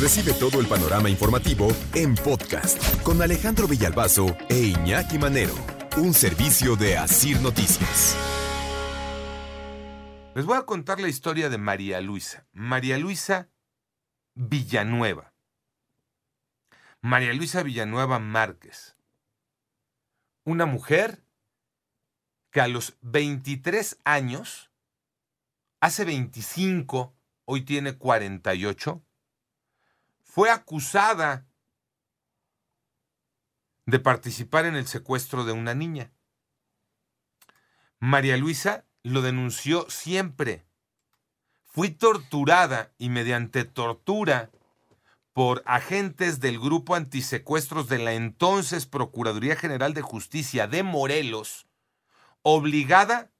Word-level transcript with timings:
Recibe 0.00 0.32
todo 0.32 0.60
el 0.60 0.66
panorama 0.66 1.08
informativo 1.08 1.68
en 1.94 2.16
podcast 2.16 3.00
con 3.02 3.22
Alejandro 3.22 3.68
Villalbazo 3.68 4.36
e 4.48 4.58
Iñaki 4.58 5.18
Manero, 5.18 5.54
un 5.96 6.12
servicio 6.12 6.74
de 6.74 6.98
Asir 6.98 7.40
Noticias. 7.40 8.16
Les 10.34 10.44
voy 10.44 10.58
a 10.58 10.66
contar 10.66 11.00
la 11.00 11.06
historia 11.06 11.48
de 11.48 11.58
María 11.58 12.00
Luisa. 12.00 12.44
María 12.52 12.98
Luisa 12.98 13.50
Villanueva. 14.34 15.32
María 17.00 17.32
Luisa 17.32 17.62
Villanueva 17.62 18.18
Márquez. 18.18 18.96
Una 20.44 20.66
mujer 20.66 21.24
que 22.50 22.60
a 22.60 22.66
los 22.66 22.98
23 23.02 24.00
años, 24.04 24.72
hace 25.80 26.04
25, 26.04 27.16
hoy 27.44 27.62
tiene 27.62 27.96
48, 27.96 29.04
fue 30.34 30.50
acusada 30.50 31.46
de 33.86 34.00
participar 34.00 34.64
en 34.64 34.74
el 34.74 34.88
secuestro 34.88 35.44
de 35.44 35.52
una 35.52 35.74
niña. 35.74 36.10
María 38.00 38.36
Luisa 38.36 38.84
lo 39.04 39.22
denunció 39.22 39.88
siempre. 39.88 40.66
Fui 41.62 41.90
torturada 41.90 42.92
y 42.98 43.10
mediante 43.10 43.64
tortura 43.64 44.50
por 45.32 45.62
agentes 45.66 46.40
del 46.40 46.58
grupo 46.58 46.96
antisecuestros 46.96 47.86
de 47.86 47.98
la 47.98 48.14
entonces 48.14 48.86
Procuraduría 48.86 49.54
General 49.54 49.94
de 49.94 50.02
Justicia 50.02 50.66
de 50.66 50.82
Morelos, 50.82 51.68
obligada 52.42 53.30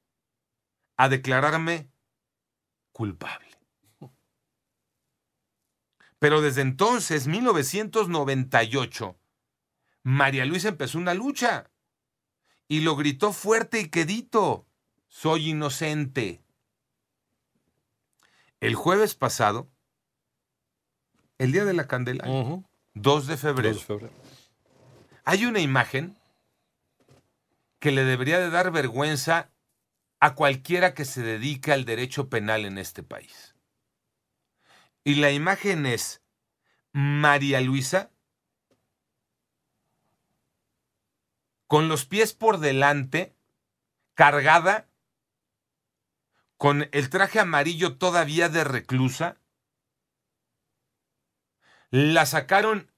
a 0.96 1.08
declararme 1.08 1.90
culpable. 2.92 3.53
Pero 6.24 6.40
desde 6.40 6.62
entonces, 6.62 7.26
1998, 7.26 9.18
María 10.04 10.46
Luisa 10.46 10.68
empezó 10.70 10.96
una 10.96 11.12
lucha 11.12 11.70
y 12.66 12.80
lo 12.80 12.96
gritó 12.96 13.34
fuerte 13.34 13.78
y 13.78 13.90
quedito, 13.90 14.66
soy 15.06 15.50
inocente. 15.50 16.42
El 18.60 18.74
jueves 18.74 19.14
pasado, 19.14 19.70
el 21.36 21.52
día 21.52 21.66
de 21.66 21.74
la 21.74 21.86
candela, 21.86 22.24
2 22.94 23.26
de 23.26 23.36
febrero, 23.36 23.74
2 23.74 23.78
de 23.80 23.84
febrero. 23.84 24.14
hay 25.26 25.44
una 25.44 25.60
imagen 25.60 26.16
que 27.80 27.90
le 27.90 28.02
debería 28.02 28.38
de 28.38 28.48
dar 28.48 28.70
vergüenza 28.70 29.50
a 30.20 30.34
cualquiera 30.34 30.94
que 30.94 31.04
se 31.04 31.20
dedique 31.20 31.70
al 31.70 31.84
derecho 31.84 32.30
penal 32.30 32.64
en 32.64 32.78
este 32.78 33.02
país. 33.02 33.54
Y 35.06 35.16
la 35.16 35.30
imagen 35.30 35.84
es 35.84 36.23
María 36.94 37.60
Luisa 37.60 38.12
con 41.66 41.88
los 41.88 42.06
pies 42.06 42.34
por 42.34 42.58
delante, 42.58 43.36
cargada, 44.14 44.88
con 46.56 46.88
el 46.92 47.10
traje 47.10 47.40
amarillo 47.40 47.98
todavía 47.98 48.48
de 48.48 48.62
reclusa. 48.62 49.40
La 51.90 52.26
sacaron 52.26 52.92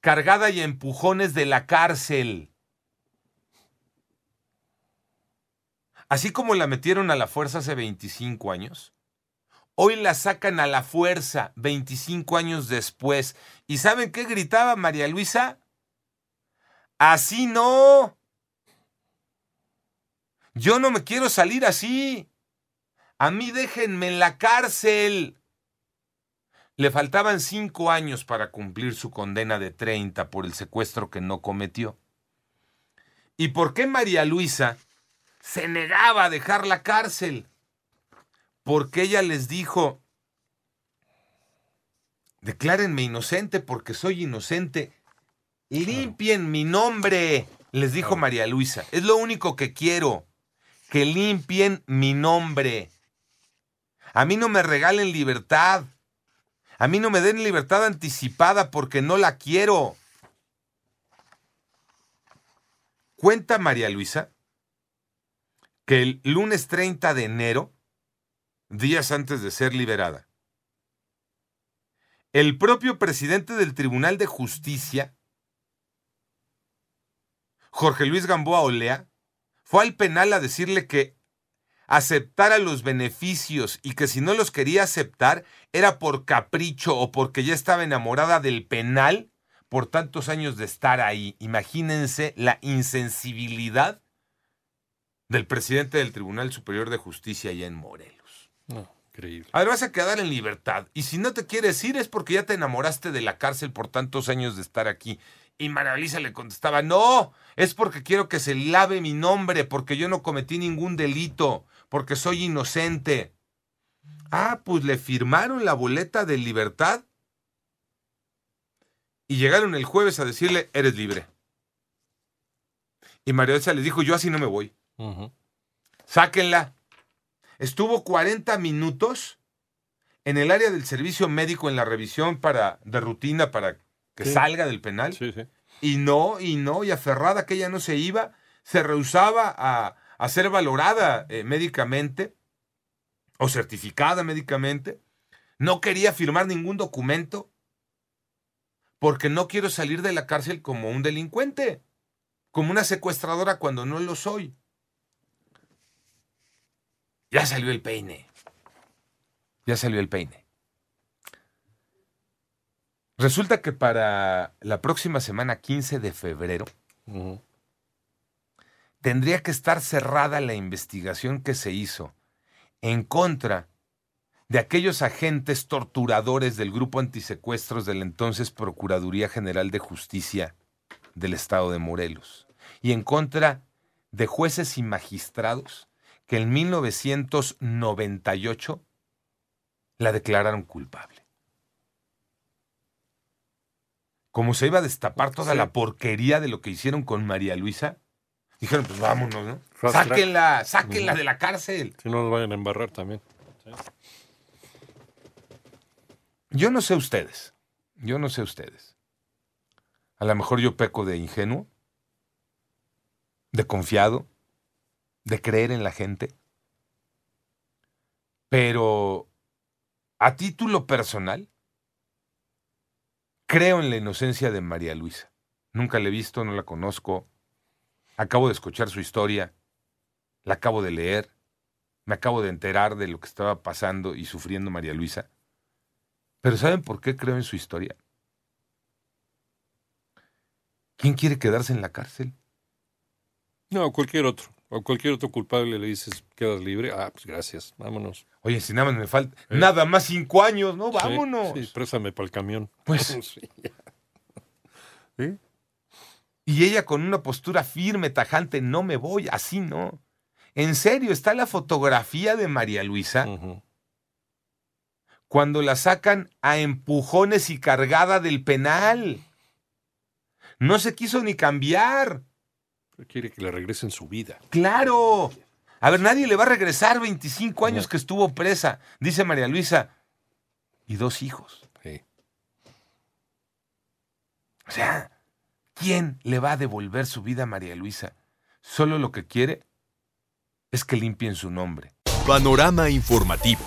cargada 0.00 0.50
y 0.50 0.60
empujones 0.60 1.32
de 1.32 1.46
la 1.46 1.66
cárcel. 1.66 2.52
Así 6.10 6.30
como 6.30 6.54
la 6.54 6.66
metieron 6.66 7.10
a 7.10 7.16
la 7.16 7.26
fuerza 7.26 7.60
hace 7.60 7.74
25 7.74 8.52
años, 8.52 8.92
hoy 9.74 9.96
la 9.96 10.14
sacan 10.14 10.60
a 10.60 10.66
la 10.66 10.82
fuerza 10.82 11.52
25 11.56 12.36
años 12.36 12.68
después. 12.68 13.36
¿Y 13.66 13.78
saben 13.78 14.12
qué 14.12 14.24
gritaba 14.24 14.76
María 14.76 15.08
Luisa? 15.08 15.58
Así 16.98 17.46
no. 17.46 18.18
Yo 20.54 20.78
no 20.78 20.90
me 20.90 21.04
quiero 21.04 21.28
salir 21.28 21.64
así. 21.64 22.28
A 23.18 23.30
mí 23.30 23.50
déjenme 23.50 24.08
en 24.08 24.18
la 24.18 24.38
cárcel. 24.38 25.36
Le 26.76 26.90
faltaban 26.90 27.40
cinco 27.40 27.90
años 27.90 28.24
para 28.24 28.50
cumplir 28.50 28.94
su 28.94 29.10
condena 29.10 29.58
de 29.58 29.70
30 29.70 30.30
por 30.30 30.46
el 30.46 30.54
secuestro 30.54 31.10
que 31.10 31.20
no 31.20 31.42
cometió. 31.42 31.98
¿Y 33.36 33.48
por 33.48 33.74
qué 33.74 33.86
María 33.86 34.24
Luisa 34.24 34.78
se 35.40 35.68
negaba 35.68 36.24
a 36.24 36.30
dejar 36.30 36.66
la 36.66 36.82
cárcel? 36.82 37.49
Porque 38.62 39.02
ella 39.02 39.22
les 39.22 39.48
dijo, 39.48 40.02
declárenme 42.40 43.02
inocente 43.02 43.60
porque 43.60 43.94
soy 43.94 44.24
inocente. 44.24 44.92
Limpien 45.68 46.50
mi 46.50 46.64
nombre, 46.64 47.46
les 47.72 47.92
dijo 47.92 48.16
María 48.16 48.46
Luisa. 48.46 48.84
Es 48.92 49.04
lo 49.04 49.16
único 49.16 49.56
que 49.56 49.72
quiero, 49.72 50.26
que 50.90 51.04
limpien 51.04 51.82
mi 51.86 52.14
nombre. 52.14 52.90
A 54.12 54.24
mí 54.24 54.36
no 54.36 54.48
me 54.48 54.62
regalen 54.62 55.12
libertad. 55.12 55.84
A 56.78 56.88
mí 56.88 56.98
no 56.98 57.10
me 57.10 57.20
den 57.20 57.42
libertad 57.44 57.84
anticipada 57.84 58.70
porque 58.70 59.02
no 59.02 59.16
la 59.16 59.36
quiero. 59.36 59.96
Cuenta 63.16 63.58
María 63.58 63.90
Luisa 63.90 64.30
que 65.84 66.02
el 66.02 66.20
lunes 66.22 66.68
30 66.68 67.14
de 67.14 67.24
enero, 67.24 67.72
días 68.70 69.10
antes 69.10 69.42
de 69.42 69.50
ser 69.50 69.74
liberada, 69.74 70.28
el 72.32 72.56
propio 72.56 72.98
presidente 72.98 73.54
del 73.54 73.74
Tribunal 73.74 74.16
de 74.16 74.26
Justicia, 74.26 75.16
Jorge 77.70 78.06
Luis 78.06 78.26
Gamboa 78.26 78.60
Olea, 78.60 79.08
fue 79.64 79.82
al 79.82 79.96
penal 79.96 80.32
a 80.32 80.40
decirle 80.40 80.86
que 80.86 81.16
aceptara 81.88 82.58
los 82.58 82.84
beneficios 82.84 83.80
y 83.82 83.94
que 83.94 84.06
si 84.06 84.20
no 84.20 84.34
los 84.34 84.52
quería 84.52 84.84
aceptar 84.84 85.44
era 85.72 85.98
por 85.98 86.24
capricho 86.24 86.96
o 86.96 87.10
porque 87.10 87.42
ya 87.42 87.52
estaba 87.52 87.82
enamorada 87.82 88.38
del 88.38 88.64
penal 88.64 89.32
por 89.68 89.86
tantos 89.86 90.28
años 90.28 90.56
de 90.56 90.66
estar 90.66 91.00
ahí. 91.00 91.34
Imagínense 91.40 92.32
la 92.36 92.58
insensibilidad 92.62 94.02
del 95.28 95.46
presidente 95.48 95.98
del 95.98 96.12
Tribunal 96.12 96.52
Superior 96.52 96.90
de 96.90 96.96
Justicia 96.96 97.50
allá 97.50 97.66
en 97.66 97.74
Morelos. 97.74 98.19
No, 98.72 98.88
increíble. 99.08 99.48
Ahora 99.52 99.70
vas 99.70 99.82
a 99.82 99.92
quedar 99.92 100.20
en 100.20 100.30
libertad. 100.30 100.86
Y 100.94 101.02
si 101.02 101.18
no 101.18 101.32
te 101.32 101.46
quieres 101.46 101.82
ir 101.84 101.96
es 101.96 102.08
porque 102.08 102.34
ya 102.34 102.46
te 102.46 102.54
enamoraste 102.54 103.10
de 103.12 103.20
la 103.20 103.38
cárcel 103.38 103.72
por 103.72 103.88
tantos 103.88 104.28
años 104.28 104.56
de 104.56 104.62
estar 104.62 104.88
aquí. 104.88 105.18
Y 105.58 105.68
María 105.68 105.96
Luisa 105.96 106.20
le 106.20 106.32
contestaba, 106.32 106.80
no, 106.80 107.34
es 107.56 107.74
porque 107.74 108.02
quiero 108.02 108.28
que 108.28 108.40
se 108.40 108.54
lave 108.54 109.02
mi 109.02 109.12
nombre, 109.12 109.64
porque 109.64 109.98
yo 109.98 110.08
no 110.08 110.22
cometí 110.22 110.56
ningún 110.56 110.96
delito, 110.96 111.66
porque 111.90 112.16
soy 112.16 112.44
inocente. 112.44 113.34
Ah, 114.30 114.62
pues 114.64 114.84
le 114.84 114.96
firmaron 114.96 115.64
la 115.64 115.74
boleta 115.74 116.24
de 116.24 116.38
libertad 116.38 117.04
y 119.28 119.36
llegaron 119.36 119.74
el 119.74 119.84
jueves 119.84 120.18
a 120.18 120.24
decirle, 120.24 120.70
eres 120.72 120.96
libre. 120.96 121.26
Y 123.24 123.32
María 123.32 123.56
Luisa 123.56 123.74
les 123.74 123.84
dijo, 123.84 124.02
yo 124.02 124.14
así 124.14 124.30
no 124.30 124.38
me 124.38 124.46
voy. 124.46 124.72
Sáquenla. 126.06 126.74
Estuvo 127.60 128.04
40 128.04 128.56
minutos 128.58 129.38
en 130.24 130.38
el 130.38 130.50
área 130.50 130.70
del 130.70 130.84
servicio 130.86 131.28
médico 131.28 131.68
en 131.68 131.76
la 131.76 131.84
revisión 131.84 132.40
para, 132.40 132.80
de 132.84 133.00
rutina 133.00 133.50
para 133.50 133.76
que 134.14 134.24
Sí. 134.24 134.32
salga 134.32 134.66
del 134.66 134.80
penal. 134.80 135.12
Sí, 135.12 135.30
sí. 135.32 135.46
Y 135.82 135.96
no, 135.98 136.40
y 136.40 136.56
no, 136.56 136.84
y 136.84 136.90
aferrada 136.90 137.44
que 137.44 137.54
ella 137.54 137.68
no 137.68 137.78
se 137.78 137.96
iba, 137.96 138.32
se 138.62 138.82
rehusaba 138.82 139.54
a, 139.56 139.96
a 140.18 140.28
ser 140.30 140.48
valorada 140.48 141.26
eh, 141.28 141.44
médicamente 141.44 142.34
o 143.38 143.48
certificada 143.48 144.24
médicamente. 144.24 145.00
No 145.58 145.82
quería 145.82 146.14
firmar 146.14 146.46
ningún 146.46 146.78
documento 146.78 147.50
porque 148.98 149.28
no 149.28 149.48
quiero 149.48 149.68
salir 149.68 150.00
de 150.00 150.12
la 150.12 150.26
cárcel 150.26 150.62
como 150.62 150.88
un 150.90 151.02
delincuente, 151.02 151.82
como 152.50 152.70
una 152.70 152.84
secuestradora 152.84 153.58
cuando 153.58 153.84
no 153.84 154.00
lo 154.00 154.14
soy. 154.14 154.56
Ya 157.30 157.46
salió 157.46 157.70
el 157.70 157.80
peine. 157.80 158.26
Ya 159.66 159.76
salió 159.76 160.00
el 160.00 160.08
peine. 160.08 160.44
Resulta 163.18 163.60
que 163.60 163.72
para 163.72 164.54
la 164.60 164.80
próxima 164.80 165.20
semana, 165.20 165.60
15 165.60 166.00
de 166.00 166.12
febrero, 166.12 166.64
tendría 169.02 169.42
que 169.42 169.50
estar 169.50 169.82
cerrada 169.82 170.40
la 170.40 170.54
investigación 170.54 171.42
que 171.42 171.54
se 171.54 171.70
hizo 171.70 172.14
en 172.80 173.04
contra 173.04 173.68
de 174.48 174.58
aquellos 174.58 175.02
agentes 175.02 175.68
torturadores 175.68 176.56
del 176.56 176.72
grupo 176.72 176.98
antisecuestros 176.98 177.84
de 177.84 177.94
la 177.94 178.02
entonces 178.02 178.50
Procuraduría 178.50 179.28
General 179.28 179.70
de 179.70 179.78
Justicia 179.78 180.56
del 181.14 181.34
Estado 181.34 181.70
de 181.70 181.78
Morelos 181.78 182.48
y 182.80 182.92
en 182.92 183.02
contra 183.02 183.62
de 184.12 184.26
jueces 184.26 184.78
y 184.78 184.82
magistrados 184.82 185.89
que 186.30 186.36
en 186.36 186.50
1998 186.52 188.80
la 189.98 190.12
declararon 190.12 190.62
culpable. 190.62 191.26
como 194.30 194.54
se 194.54 194.68
iba 194.68 194.78
a 194.78 194.82
destapar 194.82 195.32
toda 195.32 195.50
Sí. 195.52 195.58
la 195.58 195.72
porquería 195.72 196.38
de 196.38 196.46
lo 196.46 196.60
que 196.60 196.70
hicieron 196.70 197.02
con 197.02 197.26
María 197.26 197.56
Luisa, 197.56 197.96
dijeron, 198.60 198.84
pues 198.86 199.00
vámonos, 199.00 199.44
¿no? 199.44 199.60
Fast 199.72 199.92
track. 199.94 200.08
Sáquenla, 200.10 200.64
sáquenla 200.64 201.14
de 201.16 201.24
la 201.24 201.36
cárcel. 201.36 201.96
Si 202.00 202.08
no 202.08 202.22
nos 202.22 202.30
vayan 202.30 202.52
a 202.52 202.54
embarrar 202.54 202.92
también. 202.92 203.20
Yo 206.50 206.70
no 206.70 206.80
sé 206.80 206.94
ustedes, 206.94 207.54
yo 207.96 208.20
no 208.20 208.28
sé 208.28 208.42
ustedes. 208.42 208.94
A 210.18 210.24
lo 210.24 210.36
mejor 210.36 210.60
yo 210.60 210.76
peco 210.76 211.04
de 211.04 211.16
ingenuo, 211.16 211.66
de 213.50 213.66
confiado, 213.66 214.28
de 215.24 215.40
creer 215.40 215.70
en 215.70 215.84
la 215.84 215.92
gente, 215.92 216.34
pero 218.48 219.30
a 220.18 220.36
título 220.36 220.86
personal, 220.86 221.48
creo 223.46 223.80
en 223.80 223.90
la 223.90 223.96
inocencia 223.96 224.50
de 224.50 224.60
María 224.60 224.94
Luisa. 224.94 225.32
Nunca 225.72 225.98
la 225.98 226.08
he 226.08 226.10
visto, 226.10 226.44
no 226.44 226.52
la 226.52 226.64
conozco, 226.64 227.28
acabo 228.16 228.48
de 228.48 228.52
escuchar 228.52 228.90
su 228.90 229.00
historia, 229.00 229.54
la 230.42 230.54
acabo 230.54 230.82
de 230.82 230.90
leer, 230.90 231.32
me 232.06 232.14
acabo 232.14 232.42
de 232.42 232.48
enterar 232.48 232.96
de 232.96 233.06
lo 233.06 233.20
que 233.20 233.28
estaba 233.28 233.62
pasando 233.62 234.14
y 234.14 234.24
sufriendo 234.24 234.70
María 234.70 234.94
Luisa. 234.94 235.30
Pero 236.40 236.56
¿saben 236.56 236.82
por 236.82 237.00
qué 237.00 237.16
creo 237.16 237.36
en 237.36 237.44
su 237.44 237.56
historia? 237.56 237.96
¿Quién 240.96 241.14
quiere 241.14 241.38
quedarse 241.38 241.72
en 241.72 241.82
la 241.82 241.92
cárcel? 241.92 242.34
No, 243.70 243.92
cualquier 243.92 244.26
otro. 244.26 244.52
O 244.72 244.82
cualquier 244.82 245.12
otro 245.14 245.30
culpable 245.30 245.78
le 245.80 245.86
dices, 245.88 246.24
quedas 246.36 246.60
libre. 246.60 246.92
Ah, 246.92 247.10
pues 247.12 247.26
gracias, 247.26 247.74
vámonos. 247.76 248.26
Oye, 248.42 248.60
si 248.60 248.72
nada 248.72 248.90
más 248.92 249.00
me 249.00 249.08
falta, 249.08 249.36
Eh. 249.50 249.58
nada 249.58 249.84
más 249.84 250.04
cinco 250.04 250.44
años, 250.44 250.76
¿no? 250.76 250.92
Sí, 250.92 250.98
Vámonos. 251.02 251.52
Sí, 251.54 251.68
préstame 251.74 252.12
para 252.12 252.24
el 252.24 252.30
camión. 252.30 252.70
Pues- 252.84 253.18
Sí. 253.22 253.40
¿Sí? 255.18 255.38
Y 256.46 256.64
ella 256.64 256.84
con 256.84 257.02
una 257.02 257.22
postura 257.22 257.64
firme, 257.64 258.10
tajante, 258.10 258.60
no 258.62 258.82
me 258.82 258.96
voy, 258.96 259.28
así 259.30 259.60
no. 259.60 260.00
En 260.54 260.74
serio, 260.74 261.12
está 261.12 261.34
la 261.34 261.46
fotografía 261.46 262.34
de 262.36 262.48
María 262.48 262.82
Luisa 262.82 263.26
cuando 265.28 265.62
la 265.62 265.76
sacan 265.76 266.30
a 266.42 266.58
empujones 266.58 267.50
y 267.50 267.60
cargada 267.60 268.18
del 268.18 268.42
penal. 268.42 269.22
No 270.58 270.78
se 270.80 270.94
quiso 270.94 271.22
ni 271.22 271.34
cambiar. 271.34 272.22
Quiere 273.08 273.30
que 273.30 273.40
le 273.42 273.50
regresen 273.50 273.90
su 273.90 274.08
vida. 274.08 274.38
Claro. 274.50 275.30
A 275.80 275.90
ver, 275.90 276.00
nadie 276.00 276.26
le 276.26 276.36
va 276.36 276.44
a 276.44 276.48
regresar 276.48 277.00
25 277.00 277.66
años 277.66 277.84
No. 277.84 277.88
que 277.88 277.96
estuvo 277.96 278.34
presa, 278.34 278.80
dice 279.00 279.24
María 279.24 279.48
Luisa. 279.48 279.96
Y 280.86 280.96
dos 280.96 281.22
hijos. 281.22 281.68
Sí. 281.82 282.02
O 284.66 284.70
sea, 284.70 285.10
¿quién 285.74 286.18
le 286.22 286.38
va 286.38 286.52
a 286.52 286.56
devolver 286.56 287.06
su 287.06 287.22
vida 287.22 287.44
a 287.44 287.46
María 287.46 287.74
Luisa? 287.76 288.14
Solo 288.60 288.98
lo 288.98 289.10
que 289.12 289.26
quiere 289.26 289.62
es 290.70 290.84
que 290.84 290.96
limpien 290.96 291.34
su 291.34 291.50
nombre. 291.50 291.92
Panorama 292.26 292.90
informativo. 292.90 293.64